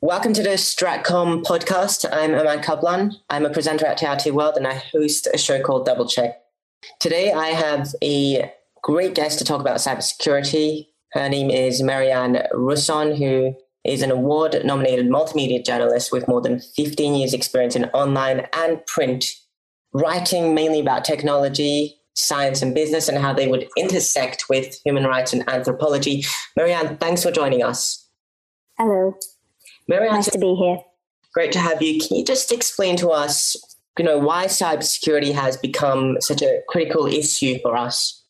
Welcome 0.00 0.32
to 0.34 0.44
the 0.44 0.50
Stratcom 0.50 1.42
podcast. 1.42 2.08
I'm 2.12 2.32
Aman 2.32 2.60
Kablan. 2.60 3.14
I'm 3.30 3.44
a 3.44 3.50
presenter 3.50 3.84
at 3.84 3.98
TRT 3.98 4.30
World 4.30 4.56
and 4.56 4.64
I 4.64 4.74
host 4.74 5.26
a 5.34 5.36
show 5.36 5.60
called 5.60 5.86
Double 5.86 6.06
Check. 6.06 6.40
Today 7.00 7.32
I 7.32 7.48
have 7.48 7.92
a 8.00 8.48
great 8.80 9.16
guest 9.16 9.40
to 9.40 9.44
talk 9.44 9.60
about 9.60 9.78
cybersecurity. 9.78 10.86
Her 11.14 11.28
name 11.28 11.50
is 11.50 11.82
Mary 11.82 12.12
Ann 12.12 12.44
Russon, 12.54 13.18
who 13.18 13.56
is 13.84 14.02
an 14.02 14.12
award 14.12 14.64
nominated 14.64 15.08
multimedia 15.08 15.66
journalist 15.66 16.12
with 16.12 16.28
more 16.28 16.40
than 16.40 16.60
15 16.60 17.16
years 17.16 17.34
experience 17.34 17.74
in 17.74 17.86
online 17.86 18.46
and 18.52 18.86
print, 18.86 19.24
writing 19.92 20.54
mainly 20.54 20.78
about 20.78 21.04
technology, 21.04 21.96
science 22.14 22.62
and 22.62 22.72
business 22.72 23.08
and 23.08 23.18
how 23.18 23.32
they 23.32 23.48
would 23.48 23.68
intersect 23.76 24.44
with 24.48 24.80
human 24.84 25.02
rights 25.02 25.32
and 25.32 25.48
anthropology. 25.48 26.24
Mary 26.56 26.72
Ann, 26.72 26.98
thanks 26.98 27.24
for 27.24 27.32
joining 27.32 27.64
us. 27.64 28.08
Hello. 28.78 29.16
Mary 29.88 30.08
Ann, 30.08 30.14
nice 30.14 30.30
to 30.30 30.38
be 30.38 30.54
here. 30.54 30.78
Great 31.32 31.52
to 31.52 31.58
have 31.58 31.82
you. 31.82 31.98
Can 31.98 32.18
you 32.18 32.24
just 32.24 32.52
explain 32.52 32.96
to 32.96 33.08
us, 33.08 33.56
you 33.98 34.04
know, 34.04 34.18
why 34.18 34.46
cybersecurity 34.46 35.32
has 35.32 35.56
become 35.56 36.20
such 36.20 36.42
a 36.42 36.60
critical 36.68 37.06
issue 37.06 37.58
for 37.62 37.76
us? 37.76 38.22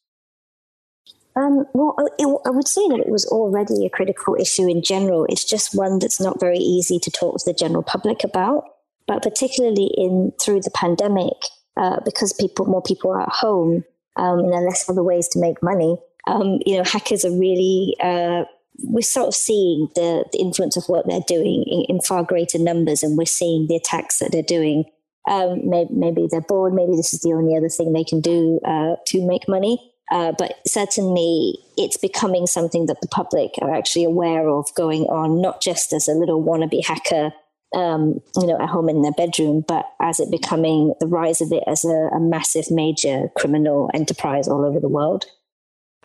Um, 1.37 1.67
well, 1.73 1.95
it, 2.19 2.41
I 2.47 2.51
would 2.51 2.67
say 2.67 2.87
that 2.89 2.99
it 2.99 3.09
was 3.09 3.25
already 3.27 3.87
a 3.87 3.91
critical 3.91 4.35
issue 4.35 4.69
in 4.69 4.83
general. 4.83 5.25
It's 5.29 5.45
just 5.45 5.75
one 5.75 5.99
that's 5.99 6.21
not 6.21 6.41
very 6.41 6.59
easy 6.59 6.99
to 6.99 7.11
talk 7.11 7.39
to 7.39 7.45
the 7.45 7.55
general 7.55 7.83
public 7.83 8.25
about. 8.25 8.65
But 9.07 9.23
particularly 9.23 9.91
in 9.97 10.33
through 10.41 10.61
the 10.61 10.71
pandemic, 10.71 11.33
uh, 11.77 12.01
because 12.05 12.33
people 12.35 12.67
more 12.67 12.83
people 12.83 13.11
are 13.11 13.23
at 13.23 13.33
home 13.33 13.85
um, 14.17 14.41
and 14.41 14.53
there 14.53 14.61
are 14.61 14.67
less 14.67 14.89
other 14.89 15.03
ways 15.03 15.29
to 15.29 15.39
make 15.39 15.63
money. 15.63 15.97
Um, 16.27 16.59
you 16.67 16.77
know, 16.77 16.85
hackers 16.85 17.25
are 17.25 17.31
really 17.31 17.97
uh, 18.03 18.45
we're 18.85 19.03
sort 19.03 19.29
of 19.29 19.35
seeing 19.35 19.89
the, 19.95 20.25
the 20.33 20.39
influence 20.39 20.77
of 20.77 20.85
what 20.87 21.07
they're 21.07 21.21
doing 21.27 21.65
in, 21.67 21.97
in, 21.97 22.01
far 22.01 22.23
greater 22.23 22.59
numbers, 22.59 23.03
and 23.03 23.19
we're 23.19 23.27
seeing 23.27 23.67
the 23.67 23.77
attacks 23.77 24.19
that 24.19 24.31
they're 24.33 24.43
doing. 24.43 24.85
Um, 25.29 25.61
maybe, 25.69 25.91
maybe, 25.93 26.29
they're 26.31 26.41
bored. 26.41 26.73
Maybe 26.73 26.97
this 26.97 27.13
is 27.13 27.21
the 27.21 27.33
only 27.33 27.57
other 27.57 27.69
thing 27.69 27.93
they 27.93 28.05
can 28.05 28.21
do 28.21 28.61
uh, 28.65 28.97
to 29.09 29.27
make 29.27 29.49
money. 29.49 29.93
Uh, 30.11 30.33
but 30.39 30.55
certainly, 30.67 31.59
it's 31.77 31.99
becoming 31.99 32.47
something 32.47 32.87
that 32.87 33.01
the 33.03 33.09
public 33.09 33.51
are 33.61 33.75
actually 33.75 34.05
aware 34.05 34.49
of 34.49 34.67
going 34.75 35.03
on, 35.03 35.43
not 35.43 35.61
just 35.61 35.93
as 35.93 36.09
a 36.09 36.13
little 36.13 36.43
wannabe 36.43 36.85
hacker, 36.85 37.33
um, 37.75 38.21
you 38.37 38.47
know, 38.47 38.59
at 38.59 38.71
home 38.71 38.89
in 38.89 39.03
their 39.03 39.13
bedroom, 39.13 39.65
but 39.67 39.85
as 40.01 40.19
it 40.19 40.31
becoming 40.31 40.95
the 41.01 41.07
rise 41.07 41.43
of 41.43 41.53
it 41.53 41.63
as 41.67 41.85
a, 41.85 42.09
a 42.15 42.21
massive, 42.21 42.71
major 42.71 43.29
criminal 43.37 43.91
enterprise 43.93 44.49
all 44.49 44.65
over 44.65 44.81
the 44.81 44.89
world. 44.89 45.27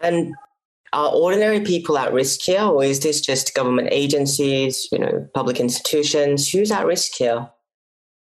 And 0.02 0.36
are 0.94 1.12
ordinary 1.12 1.60
people 1.60 1.98
at 1.98 2.14
risk 2.14 2.42
here, 2.42 2.62
or 2.62 2.84
is 2.84 3.02
this 3.02 3.20
just 3.20 3.54
government 3.54 3.90
agencies, 3.92 4.88
you 4.92 5.00
know, 5.00 5.28
public 5.34 5.60
institutions? 5.60 6.50
Who's 6.50 6.72
at 6.72 6.86
risk 6.86 7.16
here? 7.16 7.50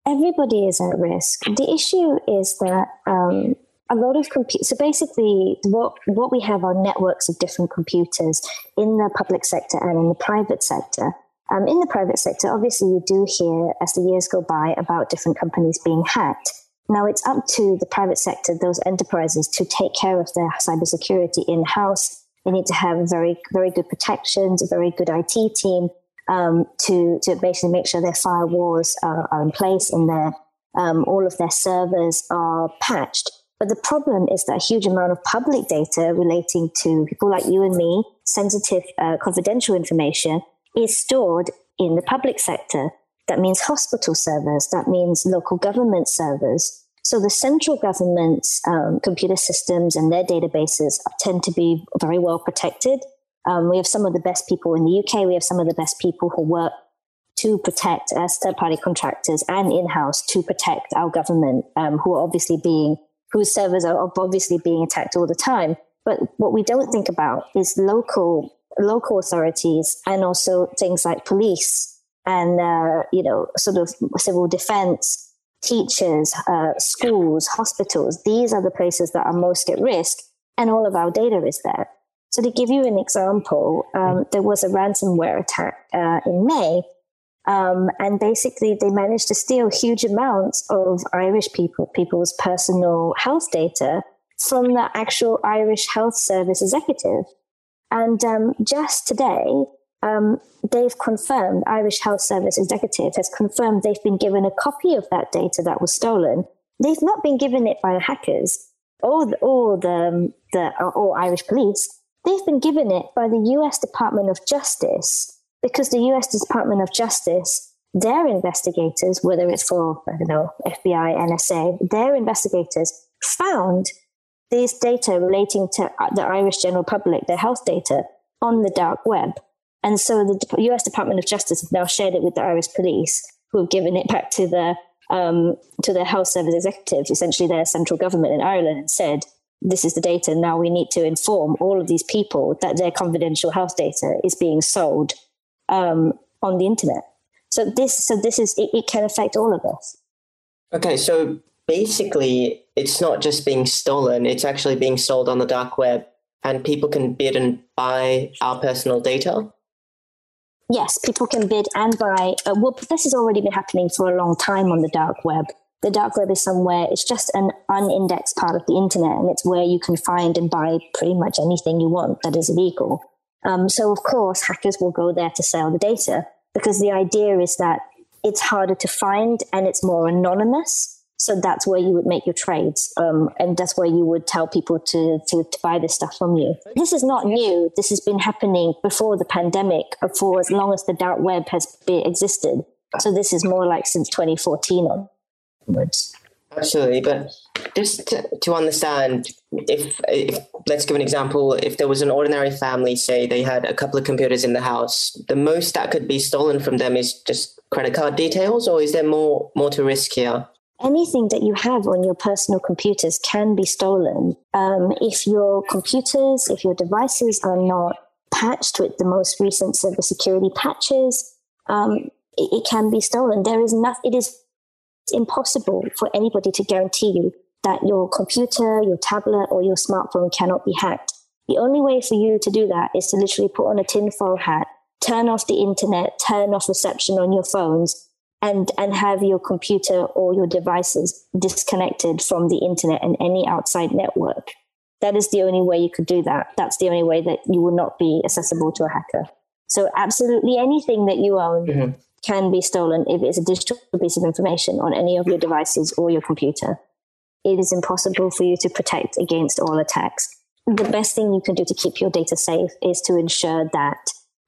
Everybody 0.08 0.68
is 0.68 0.80
at 0.82 0.98
risk. 0.98 1.46
The 1.46 1.72
issue 1.74 2.20
is 2.40 2.58
that 2.60 2.88
um, 3.08 3.56
a 3.90 3.96
lot 3.96 4.16
of 4.16 4.30
computers. 4.30 4.70
So 4.70 4.76
basically, 4.78 5.58
what 5.64 5.94
what 6.06 6.32
we 6.32 6.42
have 6.42 6.64
are 6.64 6.74
networks 6.74 7.30
of 7.30 7.40
different 7.40 7.72
computers 7.72 8.42
in 8.78 8.98
the 8.98 9.10
public 9.16 9.46
sector 9.46 9.78
and 9.78 9.98
in 9.98 10.10
the 10.10 10.16
private 10.16 10.64
sector. 10.64 11.14
Um, 11.52 11.68
in 11.68 11.80
the 11.80 11.88
private 11.88 12.18
sector, 12.18 12.54
obviously, 12.54 12.88
you 12.88 13.04
do 13.06 13.28
hear 13.28 13.74
as 13.82 13.94
the 13.94 14.02
years 14.02 14.28
go 14.28 14.42
by 14.42 14.74
about 14.78 15.10
different 15.10 15.38
companies 15.38 15.80
being 15.84 16.04
hacked. 16.06 16.52
Now, 16.90 17.06
it's 17.06 17.26
up 17.26 17.46
to 17.56 17.78
the 17.80 17.86
private 17.86 18.18
sector, 18.18 18.58
those 18.60 18.80
enterprises, 18.86 19.48
to 19.50 19.66
take 19.66 19.94
care 19.94 20.20
of 20.20 20.30
their 20.36 20.50
cybersecurity 20.60 21.48
in 21.48 21.64
house 21.66 22.23
they 22.46 22.52
need 22.52 22.66
to 22.68 22.74
have 22.74 22.98
very, 23.10 23.38
very 23.52 23.72
good 23.72 23.88
protections, 23.90 24.62
a 24.62 24.68
very 24.68 24.92
good 24.92 25.10
IT 25.10 25.56
team 25.56 25.90
um, 26.30 26.66
to, 26.86 27.20
to 27.24 27.36
basically 27.36 27.72
make 27.72 27.88
sure 27.88 28.02
their 28.02 28.12
firewalls 28.12 28.94
are, 29.04 29.28
are 29.32 29.42
in 29.42 29.52
place 29.52 29.92
and 29.92 30.10
their, 30.10 30.34
um, 30.78 31.04
all 31.06 31.26
of 31.26 31.38
their 31.38 31.50
servers 31.50 32.24
are 32.30 32.70
patched. 32.82 33.32
But 33.60 33.70
the 33.70 33.82
problem 33.82 34.28
is 34.30 34.44
that 34.46 34.58
a 34.58 34.66
huge 34.66 34.86
amount 34.86 35.12
of 35.12 35.24
public 35.24 35.68
data 35.68 36.14
relating 36.14 36.70
to 36.82 37.06
people 37.08 37.30
like 37.30 37.46
you 37.46 37.64
and 37.64 37.76
me, 37.76 38.04
sensitive, 38.26 38.84
uh, 38.98 39.18
confidential 39.22 39.76
information, 39.76 40.42
is 40.76 40.98
stored 40.98 41.50
in 41.80 41.96
the 41.96 42.02
public 42.02 42.40
sector. 42.40 42.90
That 43.28 43.40
means 43.40 43.62
hospital 43.62 44.16
servers, 44.16 44.68
that 44.74 44.88
means 44.88 45.26
local 45.26 45.58
government 45.58 46.10
servers. 46.10 46.83
So 47.04 47.20
the 47.20 47.30
central 47.30 47.78
government's 47.78 48.62
um, 48.66 49.00
computer 49.02 49.36
systems 49.36 49.96
and 49.96 50.12
their 50.12 50.24
databases 50.24 51.00
tend 51.20 51.44
to 51.44 51.52
be 51.52 51.84
very 52.00 52.18
well 52.18 52.40
protected. 52.40 53.02
Um, 53.46 53.70
we 53.70 53.76
have 53.76 53.88
some 53.88 54.06
of 54.06 54.14
the 54.14 54.22
best 54.22 54.48
people 54.48 54.74
in 54.74 54.86
the 54.86 55.04
UK. 55.04 55.28
We 55.28 55.34
have 55.34 55.44
some 55.44 55.60
of 55.60 55.68
the 55.68 55.74
best 55.74 56.00
people 56.00 56.30
who 56.30 56.44
work 56.44 56.72
to 57.40 57.58
protect 57.58 58.14
as 58.16 58.38
third 58.38 58.56
party 58.56 58.78
contractors 58.78 59.44
and 59.50 59.72
in 59.72 59.90
house 59.90 60.26
to 60.28 60.42
protect 60.42 60.94
our 60.96 61.10
government, 61.10 61.66
um, 61.76 61.98
who 61.98 62.14
are 62.14 62.24
obviously 62.24 62.58
being, 62.64 62.96
whose 63.34 63.54
servers 63.54 63.84
are 63.84 64.12
obviously 64.18 64.60
being 64.64 64.82
attacked 64.82 65.18
all 65.18 65.28
the 65.28 65.36
time. 65.36 65.76
But 66.06 66.20
what 66.38 66.54
we 66.54 66.64
don't 66.64 66.90
think 66.90 67.10
about 67.10 67.48
is 67.54 67.78
local, 67.78 68.56
local 68.80 69.20
authorities 69.20 69.98
and 70.06 70.24
also 70.24 70.72
things 70.80 71.04
like 71.04 71.26
police 71.26 72.00
and, 72.26 72.62
uh, 72.62 73.04
you 73.12 73.24
know, 73.24 73.48
sort 73.58 73.76
of 73.76 73.94
civil 74.18 74.48
defense 74.48 75.33
teachers, 75.64 76.34
uh, 76.48 76.74
schools, 76.78 77.48
hospitals. 77.48 78.22
These 78.24 78.54
are 78.54 78.62
the 78.62 78.72
places 78.72 79.12
that 79.12 79.26
are 79.26 79.34
most 79.34 79.70
at 79.70 79.80
risk, 79.80 80.18
and 80.58 80.70
all 80.70 80.86
of 80.86 80.96
our 80.96 81.12
data 81.12 81.46
is 81.46 81.62
there. 81.64 81.90
So, 82.30 82.42
to 82.42 82.52
give 82.52 82.70
you 82.70 82.86
an 82.86 82.98
example, 83.00 83.86
um, 83.94 84.26
there 84.32 84.42
was 84.42 84.64
a 84.64 84.68
ransomware 84.68 85.40
attack 85.40 85.78
uh, 85.94 86.20
in 86.26 86.46
May, 86.46 86.82
um, 87.46 87.90
and 88.00 88.20
basically 88.20 88.78
they 88.80 88.90
managed 88.90 89.28
to 89.28 89.36
steal 89.36 89.70
huge 89.70 90.04
amounts 90.04 90.66
of 90.70 91.02
Irish 91.14 91.52
people, 91.54 91.92
people's 91.94 92.34
personal 92.40 93.14
health 93.18 93.52
data 93.52 94.02
from 94.40 94.74
the 94.74 94.90
actual 94.94 95.40
Irish 95.44 95.88
Health 95.94 96.16
Service 96.16 96.62
executive. 96.62 97.26
And 97.92 98.24
um, 98.24 98.54
just 98.64 99.08
today, 99.08 99.66
um, 100.04 100.40
they've 100.72 100.98
confirmed, 101.00 101.64
Irish 101.66 102.02
Health 102.02 102.22
Service 102.22 102.58
executive 102.58 103.16
has 103.16 103.32
confirmed 103.36 103.84
they've 103.84 104.04
been 104.04 104.18
given 104.18 104.46
a 104.46 104.52
copy 104.52 104.96
of 104.96 105.08
that 105.12 105.32
data 105.32 105.62
that 105.64 105.82
was 105.82 105.96
stolen. 105.96 106.44
They've 106.82 107.02
not 107.02 107.24
been 107.24 107.38
given 107.38 107.66
it 107.66 107.78
by 107.82 107.94
the 107.94 108.02
hackers 108.02 108.58
or 109.02 109.26
the, 109.26 109.38
or 109.38 109.80
the, 109.80 109.88
um, 109.88 110.34
the 110.52 110.72
or 110.84 111.18
Irish 111.18 111.48
police. 111.48 111.88
They've 112.26 112.46
been 112.46 112.60
given 112.60 112.92
it 112.92 113.06
by 113.16 113.28
the 113.30 113.42
U.S. 113.54 113.80
Department 113.80 114.30
of 114.30 114.40
Justice 114.48 115.40
because 115.62 115.90
the 115.90 116.00
U.S. 116.00 116.28
Department 116.28 116.82
of 116.82 116.94
Justice, 116.94 117.74
their 117.94 118.28
investigators, 118.28 119.20
whether 119.24 119.50
it's 119.50 119.64
for 119.64 120.02
I 120.08 120.18
don't 120.18 120.28
know 120.28 120.50
FBI, 120.66 121.18
NSA, 121.18 121.90
their 121.90 122.16
investigators 122.16 122.92
found 123.24 123.88
these 124.52 124.74
data 124.74 125.14
relating 125.14 125.68
to 125.74 125.90
the 126.16 126.24
Irish 126.24 126.58
general 126.58 126.84
public, 126.84 127.26
their 127.28 127.38
health 127.38 127.64
data, 127.66 128.04
on 128.42 128.62
the 128.62 128.72
dark 128.76 129.06
web. 129.06 129.32
And 129.84 130.00
so 130.00 130.24
the 130.24 130.62
US 130.72 130.84
Department 130.84 131.20
of 131.20 131.26
Justice 131.26 131.62
have 131.62 131.72
now 131.72 131.86
shared 131.86 132.14
it 132.14 132.24
with 132.24 132.36
the 132.36 132.42
Irish 132.42 132.74
police, 132.74 133.22
who 133.52 133.60
have 133.60 133.70
given 133.70 133.96
it 133.96 134.08
back 134.08 134.32
to 134.32 134.48
the 134.48 134.76
um, 135.10 135.56
to 135.84 135.94
their 135.94 136.06
health 136.06 136.28
service 136.28 136.56
executives, 136.56 137.12
essentially 137.12 137.48
their 137.48 137.66
central 137.66 137.98
government 137.98 138.34
in 138.34 138.42
Ireland, 138.42 138.80
and 138.80 138.90
said, 138.90 139.26
"This 139.62 139.84
is 139.84 139.94
the 139.94 140.02
data. 140.02 140.34
Now 140.34 140.58
we 140.58 140.70
need 140.70 140.90
to 140.92 141.04
inform 141.04 141.58
all 141.60 141.80
of 141.80 141.88
these 141.88 142.04
people 142.04 142.58
that 142.62 142.78
their 142.78 142.92
confidential 142.92 143.52
health 143.52 143.76
data 143.76 144.20
is 144.24 144.36
being 144.36 144.62
sold 144.62 145.14
um, 145.70 146.14
on 146.42 146.58
the 146.58 146.66
internet." 146.66 147.04
So 147.50 147.70
this, 147.70 148.06
so 148.06 148.16
this 148.16 148.40
is 148.40 148.56
it, 148.58 148.70
it 148.74 148.88
can 148.88 149.04
affect 149.04 149.36
all 149.36 149.54
of 149.54 149.64
us. 149.66 149.98
Okay, 150.74 150.98
so 150.98 151.40
basically, 151.68 152.64
it's 152.76 153.02
not 153.02 153.22
just 153.22 153.46
being 153.46 153.66
stolen; 153.66 154.26
it's 154.26 154.46
actually 154.46 154.78
being 154.78 154.98
sold 154.98 155.28
on 155.28 155.40
the 155.40 155.46
dark 155.46 155.78
web, 155.78 156.06
and 156.44 156.64
people 156.64 156.88
can 156.88 157.14
bid 157.14 157.36
and 157.36 157.60
buy 157.76 158.32
our 158.42 158.60
personal 158.60 159.02
data 159.02 159.52
yes, 160.74 160.98
people 160.98 161.28
can 161.28 161.48
bid 161.48 161.68
and 161.76 161.98
buy. 161.98 162.36
Uh, 162.46 162.56
well, 162.58 162.78
this 162.90 163.04
has 163.04 163.14
already 163.14 163.42
been 163.42 163.52
happening 163.52 163.90
for 163.90 164.12
a 164.12 164.18
long 164.18 164.36
time 164.36 164.72
on 164.72 164.82
the 164.82 164.90
dark 164.90 165.24
web. 165.24 165.46
The 165.82 165.92
dark 165.92 166.16
web 166.16 166.32
is 166.32 166.42
somewhere, 166.42 166.88
it's 166.90 167.04
just 167.04 167.30
an 167.34 167.52
unindexed 167.68 168.38
part 168.38 168.56
of 168.56 168.66
the 168.68 168.78
internet, 168.78 169.18
and 169.18 169.30
it's 169.30 169.46
where 169.46 169.64
you 169.64 169.80
can 169.80 169.98
find 169.98 170.38
and 170.38 170.50
buy 170.50 170.80
pretty 170.94 171.14
much 171.14 171.38
anything 171.40 171.82
you 171.82 171.90
want 171.90 172.22
that 172.24 172.38
is 172.38 172.50
illegal. 172.50 173.04
Um, 173.46 173.68
so, 173.68 173.92
of 173.92 174.02
course, 174.04 174.44
hackers 174.44 174.78
will 174.80 174.92
go 174.92 175.14
there 175.14 175.32
to 175.32 175.44
sell 175.44 175.72
the 175.72 175.78
data 175.78 176.26
because 176.54 176.80
the 176.80 176.92
idea 176.92 177.40
is 177.40 177.58
that 177.58 177.82
it's 178.24 178.40
harder 178.40 178.76
to 178.76 178.88
find 178.88 179.42
and 179.52 179.68
it's 179.68 179.84
more 179.84 180.08
anonymous. 180.08 180.93
So 181.24 181.40
that's 181.40 181.66
where 181.66 181.80
you 181.80 181.92
would 181.92 182.06
make 182.06 182.26
your 182.26 182.34
trades, 182.34 182.92
um, 182.98 183.30
and 183.40 183.56
that's 183.56 183.78
where 183.78 183.88
you 183.88 184.04
would 184.04 184.28
tell 184.28 184.46
people 184.46 184.78
to, 184.78 185.20
to, 185.30 185.46
to 185.50 185.60
buy 185.64 185.80
this 185.80 185.96
stuff 185.96 186.18
from 186.18 186.36
you. 186.36 186.56
This 186.76 186.92
is 186.92 187.02
not 187.02 187.26
new. 187.26 187.72
This 187.78 187.92
has 187.92 188.02
been 188.02 188.20
happening 188.20 188.74
before 188.84 189.16
the 189.16 189.24
pandemic, 189.24 189.86
for 190.20 190.42
as 190.42 190.52
long 190.52 190.74
as 190.74 190.84
the 190.84 190.92
dark 190.92 191.20
web 191.22 191.48
has 191.48 191.78
been, 191.88 192.06
existed. 192.06 192.66
So 193.00 193.14
this 193.14 193.32
is 193.32 193.46
more 193.46 193.66
like 193.66 193.88
since 193.88 194.10
2014 194.10 195.08
onwards. 195.66 196.14
Absolutely, 196.58 197.00
but 197.00 197.32
just 197.74 198.06
to, 198.10 198.28
to 198.42 198.54
understand, 198.54 199.30
if, 199.54 200.02
if, 200.10 200.46
let's 200.68 200.86
give 200.86 200.98
an 200.98 201.02
example, 201.02 201.54
if 201.54 201.78
there 201.78 201.88
was 201.88 202.02
an 202.02 202.12
ordinary 202.12 202.52
family, 202.52 202.98
say 202.98 203.28
they 203.28 203.44
had 203.44 203.64
a 203.64 203.74
couple 203.74 203.98
of 203.98 204.06
computers 204.06 204.44
in 204.44 204.52
the 204.52 204.62
house, 204.62 205.18
the 205.30 205.38
most 205.38 205.74
that 205.76 205.90
could 205.90 206.06
be 206.06 206.20
stolen 206.20 206.60
from 206.60 206.80
them 206.80 206.98
is 206.98 207.14
just 207.22 207.62
credit 207.72 207.94
card 207.94 208.18
details, 208.18 208.68
or 208.68 208.82
is 208.82 208.92
there 208.92 209.08
more 209.08 209.52
more 209.56 209.70
to 209.70 209.86
risk 209.86 210.12
here? 210.12 210.48
Anything 210.82 211.30
that 211.30 211.44
you 211.44 211.54
have 211.54 211.88
on 211.88 212.04
your 212.04 212.16
personal 212.16 212.60
computers 212.60 213.20
can 213.20 213.56
be 213.56 213.66
stolen. 213.66 214.36
Um, 214.54 214.94
if 215.00 215.26
your 215.28 215.64
computers, 215.70 216.48
if 216.50 216.64
your 216.64 216.74
devices 216.74 217.40
are 217.44 217.58
not 217.58 217.98
patched 218.34 218.80
with 218.80 218.98
the 218.98 219.06
most 219.06 219.40
recent 219.40 219.76
cybersecurity 219.76 220.54
patches, 220.56 221.36
um, 221.68 222.10
it, 222.38 222.50
it 222.52 222.68
can 222.70 222.90
be 222.90 223.00
stolen. 223.00 223.44
There 223.44 223.62
is 223.62 223.74
nothing. 223.74 224.12
It 224.12 224.18
is 224.18 224.38
impossible 225.12 225.86
for 225.98 226.10
anybody 226.14 226.52
to 226.52 226.64
guarantee 226.64 227.14
you 227.16 227.34
that 227.64 227.84
your 227.84 228.10
computer, 228.10 228.82
your 228.84 228.98
tablet, 228.98 229.48
or 229.50 229.62
your 229.62 229.76
smartphone 229.76 230.34
cannot 230.34 230.66
be 230.66 230.74
hacked. 230.80 231.14
The 231.48 231.58
only 231.58 231.82
way 231.82 232.02
for 232.02 232.16
you 232.16 232.40
to 232.42 232.50
do 232.50 232.68
that 232.68 232.90
is 232.96 233.08
to 233.08 233.18
literally 233.18 233.50
put 233.50 233.70
on 233.70 233.80
a 233.80 233.84
tinfoil 233.84 234.38
hat, 234.38 234.68
turn 235.02 235.30
off 235.30 235.48
the 235.48 235.62
internet, 235.62 236.20
turn 236.26 236.54
off 236.54 236.70
reception 236.70 237.16
on 237.16 237.32
your 237.32 237.44
phones, 237.44 238.10
and, 238.44 238.70
and 238.78 238.94
have 238.94 239.24
your 239.24 239.40
computer 239.40 240.04
or 240.04 240.36
your 240.36 240.46
devices 240.46 241.26
disconnected 241.40 242.22
from 242.22 242.50
the 242.50 242.58
internet 242.58 243.04
and 243.04 243.18
any 243.20 243.48
outside 243.48 243.92
network. 243.92 244.52
That 245.02 245.16
is 245.16 245.32
the 245.32 245.42
only 245.42 245.62
way 245.62 245.80
you 245.80 245.90
could 245.90 246.06
do 246.06 246.22
that. 246.24 246.52
That's 246.56 246.78
the 246.78 246.88
only 246.88 247.04
way 247.04 247.22
that 247.22 247.40
you 247.48 247.60
will 247.60 247.76
not 247.76 247.98
be 247.98 248.22
accessible 248.24 248.72
to 248.74 248.84
a 248.84 248.90
hacker. 248.90 249.30
So, 249.68 249.90
absolutely 249.98 250.58
anything 250.60 251.08
that 251.08 251.18
you 251.18 251.40
own 251.40 251.68
mm-hmm. 251.68 251.92
can 252.24 252.52
be 252.52 252.62
stolen 252.62 253.06
if 253.08 253.24
it's 253.24 253.40
a 253.40 253.44
digital 253.44 253.78
piece 254.00 254.18
of 254.18 254.24
information 254.24 254.76
on 254.76 254.94
any 254.94 255.18
of 255.18 255.26
your 255.26 255.40
devices 255.40 255.92
or 255.98 256.12
your 256.12 256.22
computer 256.22 256.80
it 257.44 257.60
is 257.60 257.72
impossible 257.72 258.32
for 258.32 258.44
you 258.44 258.56
to 258.58 258.70
protect 258.70 259.18
against 259.18 259.60
all 259.60 259.78
attacks. 259.78 260.30
The 260.66 260.86
best 260.86 261.16
thing 261.16 261.34
you 261.34 261.42
can 261.42 261.56
do 261.56 261.66
to 261.66 261.74
keep 261.74 262.00
your 262.00 262.10
data 262.10 262.38
safe 262.38 262.72
is 262.82 263.02
to 263.02 263.18
ensure 263.18 263.70
that 263.74 263.98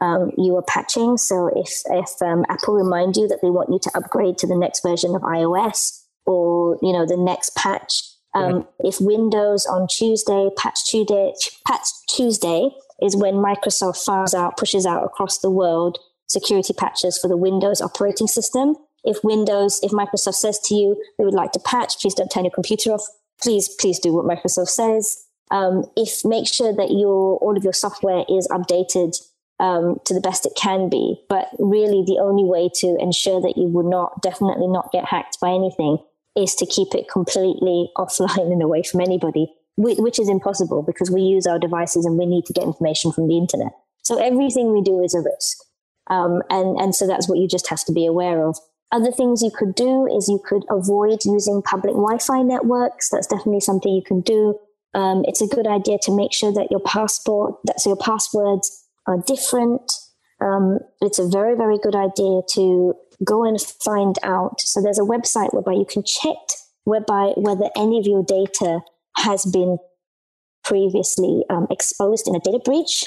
um, 0.02 0.32
you 0.38 0.56
are 0.56 0.64
patching. 0.64 1.18
So 1.18 1.50
if 1.56 1.72
if 1.86 2.22
um, 2.22 2.46
Apple 2.50 2.76
remind 2.76 3.16
you 3.16 3.28
that 3.28 3.40
they 3.42 3.50
want 3.50 3.70
you 3.70 3.80
to 3.84 3.92
upgrade 3.96 4.38
to 4.40 4.48
the 4.48 4.58
next 4.58 4.82
version 4.82 5.16
of 5.16 5.22
iOS 5.22 6.04
or 6.26 6.78
you 6.82 6.94
know 6.94 7.06
the 7.06 7.18
next 7.18 7.56
patch, 7.56 8.04
um, 8.34 8.68
if 8.80 9.00
Windows 9.00 9.66
on 9.66 9.88
Tuesday, 9.88 10.50
patch 10.58 10.86
Tuesday, 10.90 11.34
patch 11.66 11.88
Tuesday 12.10 12.70
is 13.02 13.16
when 13.16 13.36
Microsoft 13.36 14.04
fires 14.04 14.34
out, 14.34 14.58
pushes 14.58 14.86
out 14.86 15.04
across 15.04 15.40
the 15.40 15.52
world 15.52 15.98
security 16.28 16.74
patches 16.74 17.18
for 17.18 17.28
the 17.28 17.38
Windows 17.38 17.82
operating 17.82 18.26
system 18.26 18.76
if 19.06 19.24
Windows, 19.24 19.80
if 19.84 19.92
Microsoft 19.92 20.36
says 20.36 20.60
to 20.66 20.76
you, 20.76 21.02
we 21.18 21.26
would 21.26 21.34
like 21.34 21.52
to 21.54 21.60
patch, 21.60 22.00
please 22.00 22.16
don't 22.16 22.30
turn 22.30 22.44
your 22.44 22.52
computer 22.52 22.92
off. 22.92 23.08
Please, 23.42 23.70
please 23.80 24.00
do 24.00 24.12
what 24.14 24.26
Microsoft 24.26 24.70
says. 24.70 25.26
Um, 25.52 25.86
if 25.96 26.26
make 26.26 26.48
sure 26.48 26.74
that 26.74 26.90
your 26.90 27.38
all 27.38 27.56
of 27.56 27.64
your 27.64 27.74
software 27.74 28.26
is 28.28 28.48
updated 28.48 29.16
um, 29.60 30.00
to 30.06 30.14
the 30.14 30.22
best 30.22 30.46
it 30.46 30.54
can 30.58 30.90
be. 30.90 31.22
But 31.30 31.48
really, 31.60 32.04
the 32.06 32.20
only 32.22 32.44
way 32.44 32.70
to 32.76 32.98
ensure 33.00 33.42
that 33.42 33.58
you 33.58 33.68
will 33.68 33.90
not 33.90 34.22
definitely 34.22 34.68
not 34.68 34.92
get 34.92 35.06
hacked 35.06 35.40
by 35.40 35.50
anything 35.50 35.98
is 36.36 36.54
to 36.56 36.66
keep 36.66 36.94
it 36.94 37.10
completely 37.10 37.92
offline 37.98 38.52
and 38.52 38.62
away 38.62 38.84
from 38.84 39.02
anybody, 39.02 39.54
which 39.78 40.20
is 40.20 40.30
impossible 40.30 40.84
because 40.84 41.10
we 41.10 41.22
use 41.22 41.48
our 41.48 41.60
devices 41.60 42.06
and 42.06 42.18
we 42.18 42.26
need 42.26 42.46
to 42.46 42.54
get 42.54 42.64
information 42.64 43.12
from 43.12 43.28
the 43.28 43.38
internet. 43.38 43.72
So 44.04 44.18
everything 44.18 44.72
we 44.72 44.82
do 44.82 45.02
is 45.04 45.16
a 45.16 45.20
risk. 45.20 45.58
Um, 46.08 46.44
and, 46.50 46.80
and 46.80 46.94
so 46.94 47.08
that's 47.08 47.28
what 47.28 47.40
you 47.40 47.48
just 47.48 47.70
have 47.70 47.84
to 47.86 47.94
be 47.94 48.06
aware 48.06 48.46
of. 48.46 48.58
Other 48.92 49.12
things 49.12 49.42
you 49.42 49.50
could 49.50 49.74
do 49.74 50.06
is 50.06 50.30
you 50.30 50.40
could 50.46 50.64
avoid 50.70 51.26
using 51.26 51.64
public 51.64 51.96
Wi-Fi 51.96 52.44
networks. 52.44 53.10
That's 53.10 53.26
definitely 53.26 53.62
something 53.62 53.92
you 53.92 54.04
can 54.06 54.22
do. 54.22 54.60
Um, 54.94 55.26
it's 55.28 55.42
a 55.42 55.48
good 55.48 55.66
idea 55.66 55.98
to 56.04 56.16
make 56.16 56.32
sure 56.32 56.54
that 56.54 56.68
your 56.70 56.80
passport, 56.80 57.56
that 57.66 57.82
so 57.82 57.90
your 57.90 57.98
passwords 57.98 58.85
are 59.08 59.18
different. 59.26 59.92
Um, 60.42 60.80
it's 61.02 61.20
a 61.20 61.28
very, 61.28 61.56
very 61.56 61.78
good 61.78 61.96
idea 61.96 62.42
to 62.54 62.96
go 63.24 63.46
and 63.46 63.62
find 63.62 64.18
out. 64.24 64.60
So 64.62 64.82
there's 64.82 64.98
a 65.00 65.04
website 65.04 65.54
whereby 65.54 65.74
you 65.74 65.86
can 65.86 66.04
check 66.04 66.36
whereby 66.84 67.34
whether 67.36 67.70
any 67.76 68.00
of 68.00 68.06
your 68.06 68.24
data 68.24 68.82
has 69.18 69.46
been 69.46 69.78
previously 70.64 71.44
um, 71.50 71.68
exposed 71.70 72.28
in 72.28 72.36
a 72.36 72.40
data 72.40 72.60
breach. 72.64 73.06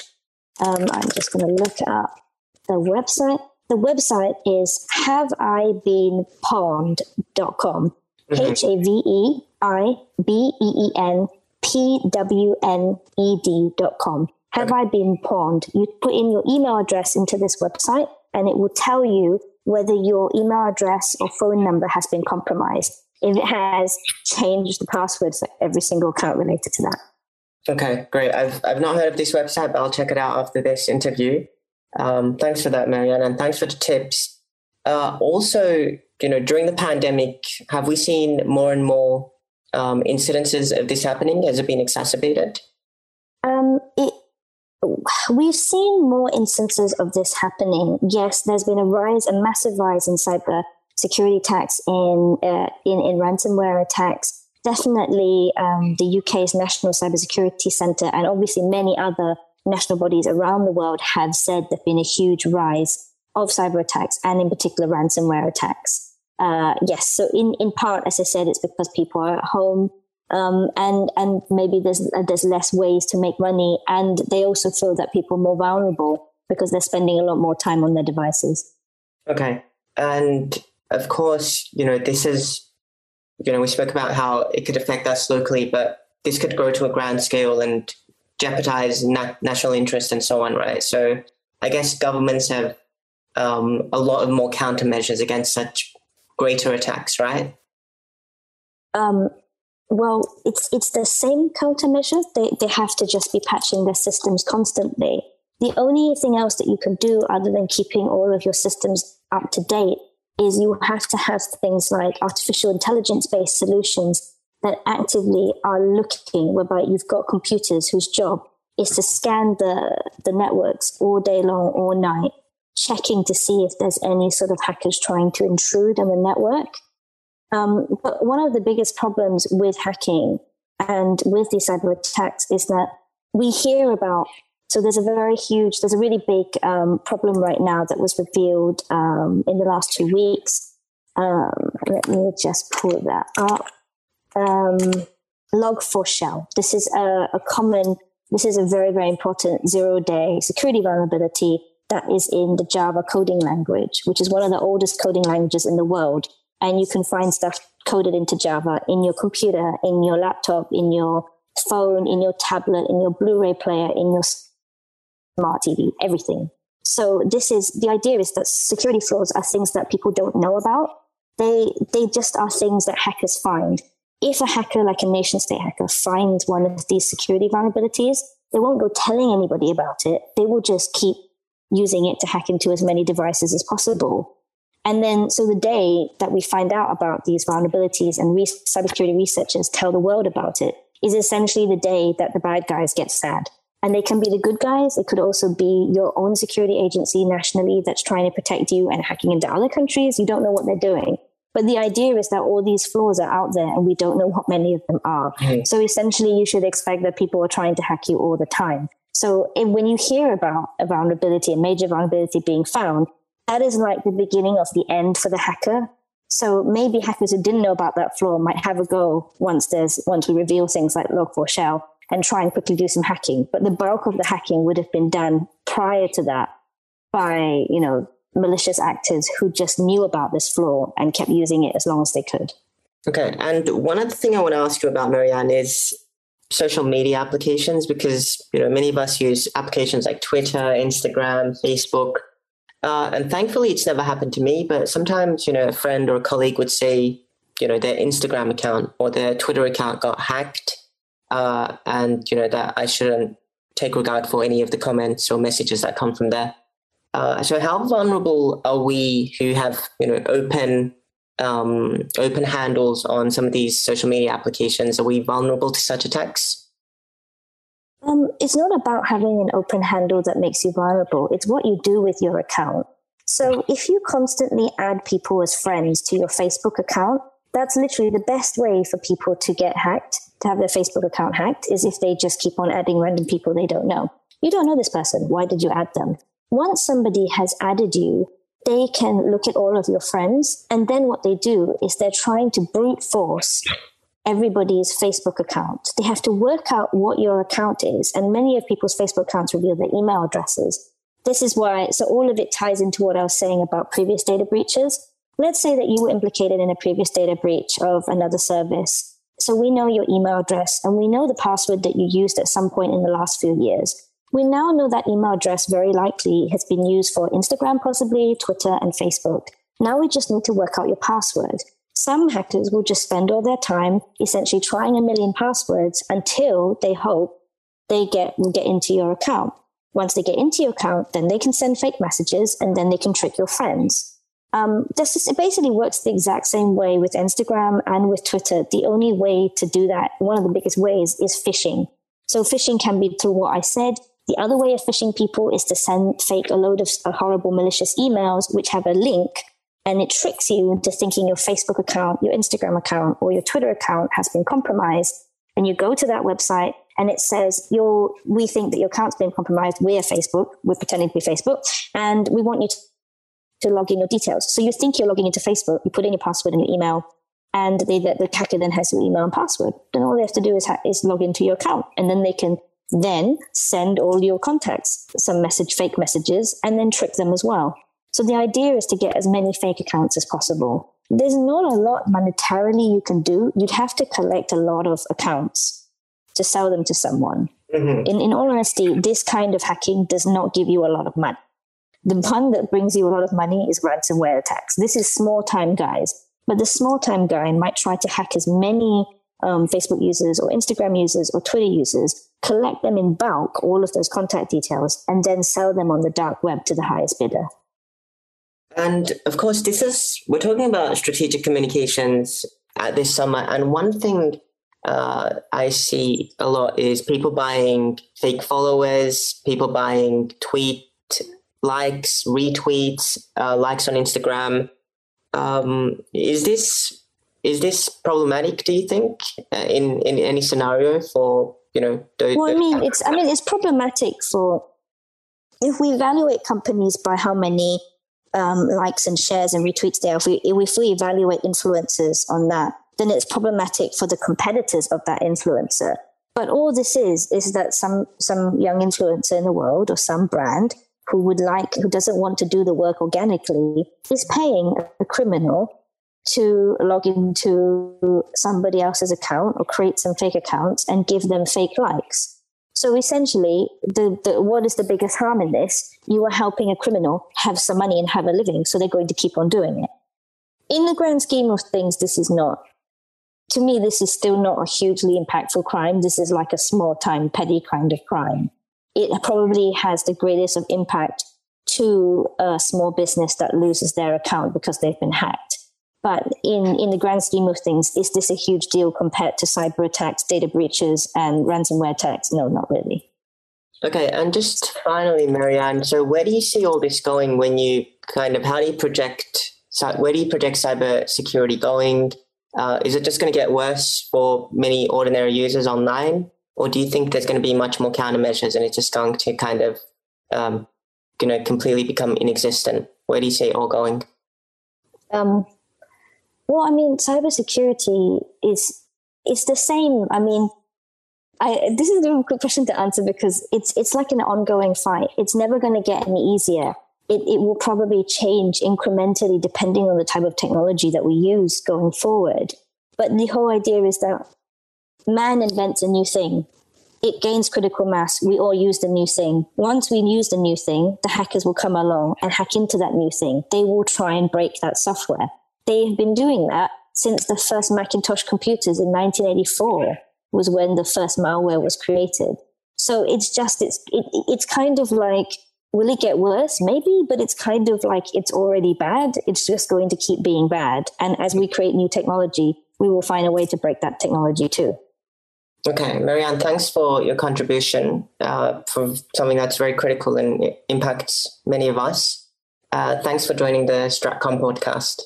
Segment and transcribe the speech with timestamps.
[0.59, 2.13] Um, I'm just going to look up
[2.67, 3.39] the website.
[3.69, 7.95] The website is haveibeenpwned.com.
[8.31, 8.51] Mm-hmm.
[8.51, 11.27] H A V E I B E E N
[11.63, 14.27] P W N E D.com.
[14.51, 15.67] Have I been pawned?
[15.73, 19.93] You put in your email address into this website and it will tell you whether
[19.93, 22.93] your email address or phone number has been compromised.
[23.21, 26.99] If it has, change the password for every single account related to that.
[27.67, 28.33] Okay, great.
[28.33, 31.45] I've, I've not heard of this website, but I'll check it out after this interview.
[31.97, 34.39] Um, thanks for that, Mary Ann, and thanks for the tips.
[34.85, 39.31] Uh, also, you know, during the pandemic, have we seen more and more
[39.73, 41.43] um, incidences of this happening?
[41.43, 42.59] Has it been exacerbated?
[43.43, 44.13] Um, it,
[45.29, 47.99] we've seen more instances of this happening.
[48.09, 50.63] Yes, there's been a rise, a massive rise in cyber
[50.95, 54.45] security attacks, in uh, in, in ransomware attacks.
[54.63, 59.35] Definitely, um, the UK's National Cybersecurity Centre, and obviously many other
[59.65, 64.19] national bodies around the world have said there's been a huge rise of cyber attacks
[64.23, 66.13] and in particular ransomware attacks.
[66.39, 69.89] Uh, yes, so in, in part, as I said, it's because people are at home
[70.31, 74.95] um, and and maybe there's there's less ways to make money, and they also feel
[74.95, 78.73] that people are more vulnerable because they're spending a lot more time on their devices.
[79.27, 79.63] Okay,
[79.97, 80.57] and
[80.91, 82.67] of course, you know this is,
[83.43, 86.71] you know, we spoke about how it could affect us locally, but this could grow
[86.71, 87.93] to a grand scale and
[88.39, 90.81] jeopardize na- national interest and so on, right?
[90.81, 91.21] So
[91.61, 92.77] I guess governments have
[93.35, 95.93] um, a lot of more countermeasures against such
[96.37, 97.55] greater attacks, right?
[98.93, 99.29] Um,
[99.89, 102.25] well, it's it's the same countermeasures.
[102.35, 105.23] They they have to just be patching their systems constantly.
[105.59, 109.19] The only thing else that you can do, other than keeping all of your systems
[109.31, 109.97] up to date,
[110.39, 116.53] is you have to have things like artificial intelligence based solutions that actively are looking,
[116.53, 118.41] whereby you've got computers whose job
[118.77, 122.31] is to scan the, the networks all day long, all night,
[122.75, 126.73] checking to see if there's any sort of hackers trying to intrude on the network.
[127.51, 130.39] Um, but one of the biggest problems with hacking
[130.87, 132.87] and with these cyber attacks is that
[133.33, 134.27] we hear about
[134.69, 138.19] so there's a very huge, there's a really big um, problem right now that was
[138.19, 140.75] revealed um, in the last two weeks.
[141.15, 143.65] Um, let me just pull that up
[144.35, 144.77] um,
[145.53, 146.47] log4shell.
[146.55, 147.95] This is a, a common,
[148.29, 153.01] this is a very, very important zero day security vulnerability that is in the Java
[153.01, 156.27] coding language, which is one of the oldest coding languages in the world.
[156.61, 160.91] And you can find stuff coded into Java in your computer, in your laptop, in
[160.91, 161.25] your
[161.69, 166.49] phone, in your tablet, in your Blu-ray player, in your smart TV, everything.
[166.83, 170.57] So this is the idea is that security flaws are things that people don't know
[170.57, 170.89] about.
[171.37, 173.81] They they just are things that hackers find.
[174.21, 178.17] If a hacker, like a nation state hacker, finds one of these security vulnerabilities,
[178.51, 180.21] they won't go telling anybody about it.
[180.35, 181.15] They will just keep
[181.71, 184.35] using it to hack into as many devices as possible.
[184.89, 189.15] And then, so the day that we find out about these vulnerabilities and re- cybersecurity
[189.15, 193.11] researchers tell the world about it is essentially the day that the bad guys get
[193.11, 193.43] sad.
[193.83, 194.97] And they can be the good guys.
[194.97, 199.05] It could also be your own security agency nationally that's trying to protect you and
[199.05, 200.17] hacking into other countries.
[200.17, 201.17] You don't know what they're doing.
[201.53, 204.27] But the idea is that all these flaws are out there and we don't know
[204.27, 205.33] what many of them are.
[205.33, 205.65] Mm-hmm.
[205.65, 208.89] So essentially, you should expect that people are trying to hack you all the time.
[209.13, 213.05] So when you hear about a vulnerability, a major vulnerability being found,
[213.49, 215.89] that is like the beginning of the end for the hacker.
[216.27, 219.99] So maybe hackers who didn't know about that flaw might have a go once there's
[220.05, 223.47] once we reveal things like log4shell and try and quickly do some hacking.
[223.51, 226.49] But the bulk of the hacking would have been done prior to that
[227.11, 231.75] by, you know, malicious actors who just knew about this flaw and kept using it
[231.75, 232.53] as long as they could.
[233.07, 233.35] Okay.
[233.39, 235.97] And one other thing I want to ask you about, Mary Ann, is
[236.51, 242.13] social media applications because you know many of us use applications like Twitter, Instagram, Facebook.
[242.81, 244.65] Uh, and thankfully, it's never happened to me.
[244.67, 247.21] But sometimes, you know, a friend or a colleague would say,
[247.59, 250.77] you know, their Instagram account or their Twitter account got hacked,
[251.29, 253.37] uh, and you know that I shouldn't
[253.75, 256.55] take regard for any of the comments or messages that come from there.
[257.13, 260.93] Uh, so, how vulnerable are we who have you know open
[261.39, 264.99] um, open handles on some of these social media applications?
[264.99, 266.58] Are we vulnerable to such attacks?
[268.01, 271.29] Um, it's not about having an open handle that makes you vulnerable.
[271.31, 272.87] It's what you do with your account.
[273.25, 277.21] So if you constantly add people as friends to your Facebook account,
[277.53, 281.35] that's literally the best way for people to get hacked, to have their Facebook account
[281.35, 284.11] hacked, is if they just keep on adding random people they don't know.
[284.41, 285.27] You don't know this person.
[285.27, 286.17] Why did you add them?
[286.49, 288.31] Once somebody has added you,
[288.65, 290.65] they can look at all of your friends.
[290.69, 293.63] And then what they do is they're trying to brute force
[294.29, 295.89] everybody's Facebook account.
[295.97, 298.11] They have to work out what your account is.
[298.13, 300.91] And many of people's Facebook accounts reveal their email addresses.
[301.25, 304.23] This is why, so all of it ties into what I was saying about previous
[304.23, 304.99] data breaches.
[305.37, 309.17] Let's say that you were implicated in a previous data breach of another service.
[309.39, 312.47] So we know your email address and we know the password that you used at
[312.47, 313.95] some point in the last few years.
[314.31, 318.77] We now know that email address very likely has been used for Instagram, possibly Twitter
[318.79, 319.47] and Facebook.
[319.79, 321.63] Now we just need to work out your password.
[321.99, 326.93] Some hackers will just spend all their time essentially trying a million passwords until they
[326.93, 327.41] hope
[327.89, 329.51] they get, get into your account.
[329.93, 332.95] Once they get into your account, then they can send fake messages and then they
[332.95, 334.17] can trick your friends.
[334.53, 338.63] Um, this is, it basically works the exact same way with Instagram and with Twitter.
[338.71, 341.87] The only way to do that, one of the biggest ways, is phishing.
[342.29, 343.95] So phishing can be through what I said.
[344.29, 347.99] The other way of phishing people is to send fake a load of horrible malicious
[347.99, 349.31] emails which have a link
[349.85, 353.69] and it tricks you into thinking your Facebook account, your Instagram account, or your Twitter
[353.69, 355.15] account has been compromised.
[355.55, 359.31] And you go to that website and it says, we think that your account's been
[359.31, 359.77] compromised.
[359.81, 360.47] We're Facebook.
[360.63, 361.61] We're pretending to be Facebook.
[361.93, 362.77] And we want you to,
[363.63, 364.53] to log in your details.
[364.53, 365.79] So you think you're logging into Facebook.
[365.83, 367.03] You put in your password and your email
[367.53, 369.73] and the, the hacker then has your email and password.
[369.93, 372.23] Then all they have to do is, ha- is log into your account and then
[372.23, 372.57] they can
[372.91, 377.75] then send all your contacts some message, fake messages, and then trick them as well.
[378.11, 380.95] So the idea is to get as many fake accounts as possible.
[381.09, 383.51] There's not a lot monetarily you can do.
[383.55, 385.87] You'd have to collect a lot of accounts
[386.35, 387.49] to sell them to someone.
[387.73, 388.07] Mm-hmm.
[388.07, 391.15] In, in all honesty, this kind of hacking does not give you a lot of
[391.15, 391.37] money.
[392.03, 394.75] The one that brings you a lot of money is ransomware attacks.
[394.75, 396.13] This is small time guys,
[396.47, 399.05] but the small time guy might try to hack as many
[399.43, 403.91] um, Facebook users or Instagram users or Twitter users collect them in bulk, all of
[403.93, 407.45] those contact details, and then sell them on the dark web to the highest bidder.
[408.79, 412.45] And of course, this is, we're talking about strategic communications
[412.77, 413.39] at this summer.
[413.39, 414.39] And one thing
[414.85, 420.85] uh, I see a lot is people buying fake followers, people buying tweet
[421.61, 424.69] likes, retweets, uh, likes on Instagram.
[425.33, 427.03] Um, is this
[427.43, 428.63] is this problematic?
[428.63, 429.19] Do you think
[429.51, 433.41] uh, in in any scenario for you know well i mean it's i mean it's
[433.41, 434.65] problematic for
[435.61, 437.79] if we evaluate companies by how many
[438.33, 442.73] um, likes and shares and retweets there, if we, if we evaluate influencers on that,
[442.97, 445.95] then it's problematic for the competitors of that influencer.
[446.35, 450.27] But all this is is that some some young influencer in the world or some
[450.27, 450.75] brand
[451.07, 455.67] who would like who doesn't want to do the work organically is paying a criminal
[456.27, 461.77] to log into somebody else's account or create some fake accounts and give them fake
[461.77, 462.38] likes.
[462.73, 465.93] So essentially, the, the, what is the biggest harm in this?
[466.07, 469.07] You are helping a criminal have some money and have a living, so they're going
[469.07, 469.89] to keep on doing it.
[470.69, 472.63] In the grand scheme of things, this is not.
[473.51, 476.01] To me, this is still not a hugely impactful crime.
[476.01, 478.51] This is like a small time, petty kind of crime.
[478.95, 481.23] It probably has the greatest of impact
[481.71, 485.48] to a small business that loses their account because they've been hacked.
[486.01, 489.45] But in, in the grand scheme of things, is this a huge deal compared to
[489.45, 492.31] cyber attacks, data breaches, and ransomware attacks?
[492.31, 493.09] No, not really.
[493.83, 497.57] Okay, and just finally, Mary Ann, so where do you see all this going when
[497.57, 499.53] you kind of, how do you project,
[499.97, 502.11] where do you project cyber security going?
[502.57, 506.29] Uh, is it just going to get worse for many ordinary users online?
[506.55, 509.15] Or do you think there's going to be much more countermeasures and it's just going
[509.15, 509.79] to kind of,
[510.33, 510.67] um,
[511.21, 512.89] you know, completely become inexistent?
[513.05, 514.03] Where do you see it all going?
[515.11, 515.45] Um,
[516.49, 518.83] well, I mean, cybersecurity is
[519.23, 520.07] it's the same.
[520.09, 520.49] I mean,
[521.39, 525.09] I, this is a difficult question to answer because it's it's like an ongoing fight.
[525.15, 526.73] It's never going to get any easier.
[527.07, 531.61] It, it will probably change incrementally depending on the type of technology that we use
[531.61, 532.55] going forward.
[532.97, 534.25] But the whole idea is that
[535.05, 536.47] man invents a new thing.
[537.03, 538.23] It gains critical mass.
[538.23, 539.45] We all use the new thing.
[539.55, 542.93] Once we use the new thing, the hackers will come along and hack into that
[542.93, 543.43] new thing.
[543.51, 545.29] They will try and break that software
[545.69, 549.99] they've been doing that since the first Macintosh computers in 1984
[550.31, 552.35] was when the first malware was created.
[552.75, 555.27] So it's just it's it, it's kind of like
[555.71, 556.59] will it get worse?
[556.59, 559.11] Maybe, but it's kind of like it's already bad.
[559.27, 560.85] It's just going to keep being bad.
[560.99, 564.49] And as we create new technology, we will find a way to break that technology
[564.49, 564.77] too.
[565.67, 571.41] Okay, Mary Ann, thanks for your contribution uh, for something that's very critical and impacts
[571.45, 572.27] many of us.
[572.71, 575.01] Uh, thanks for joining the Stratcom podcast.